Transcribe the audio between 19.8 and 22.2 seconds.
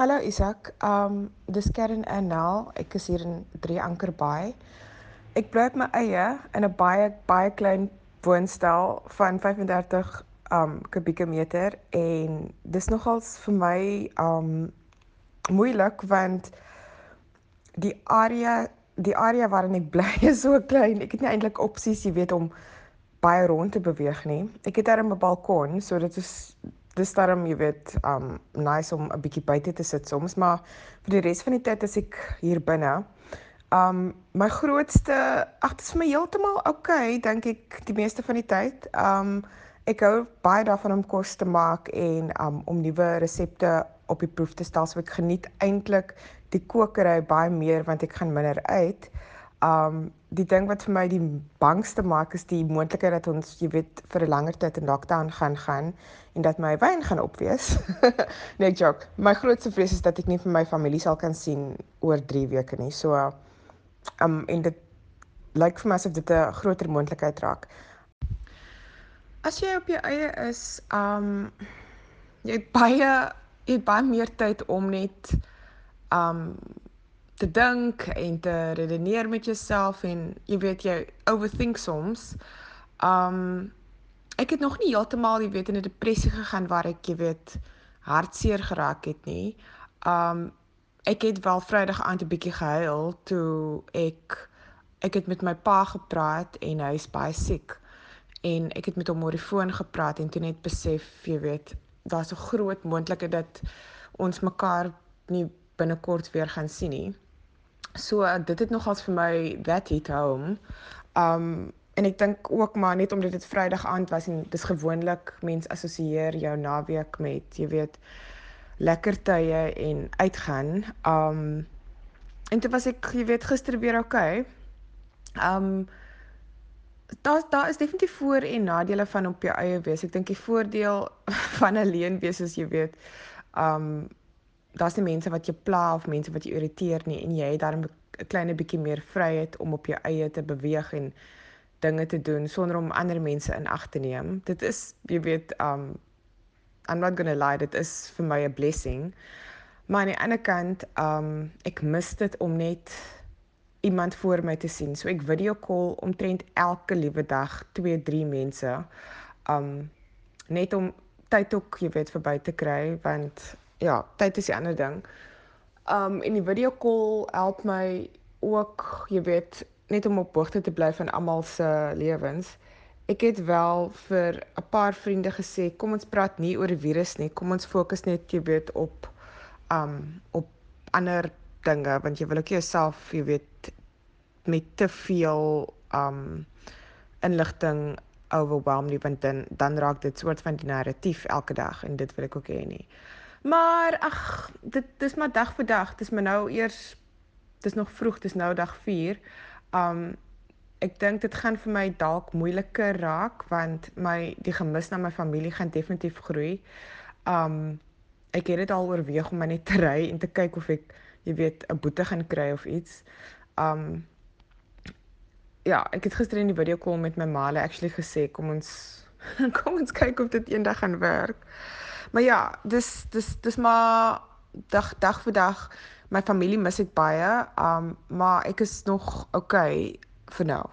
ek bly is so klein. Ek het nie eintlik opsies, jy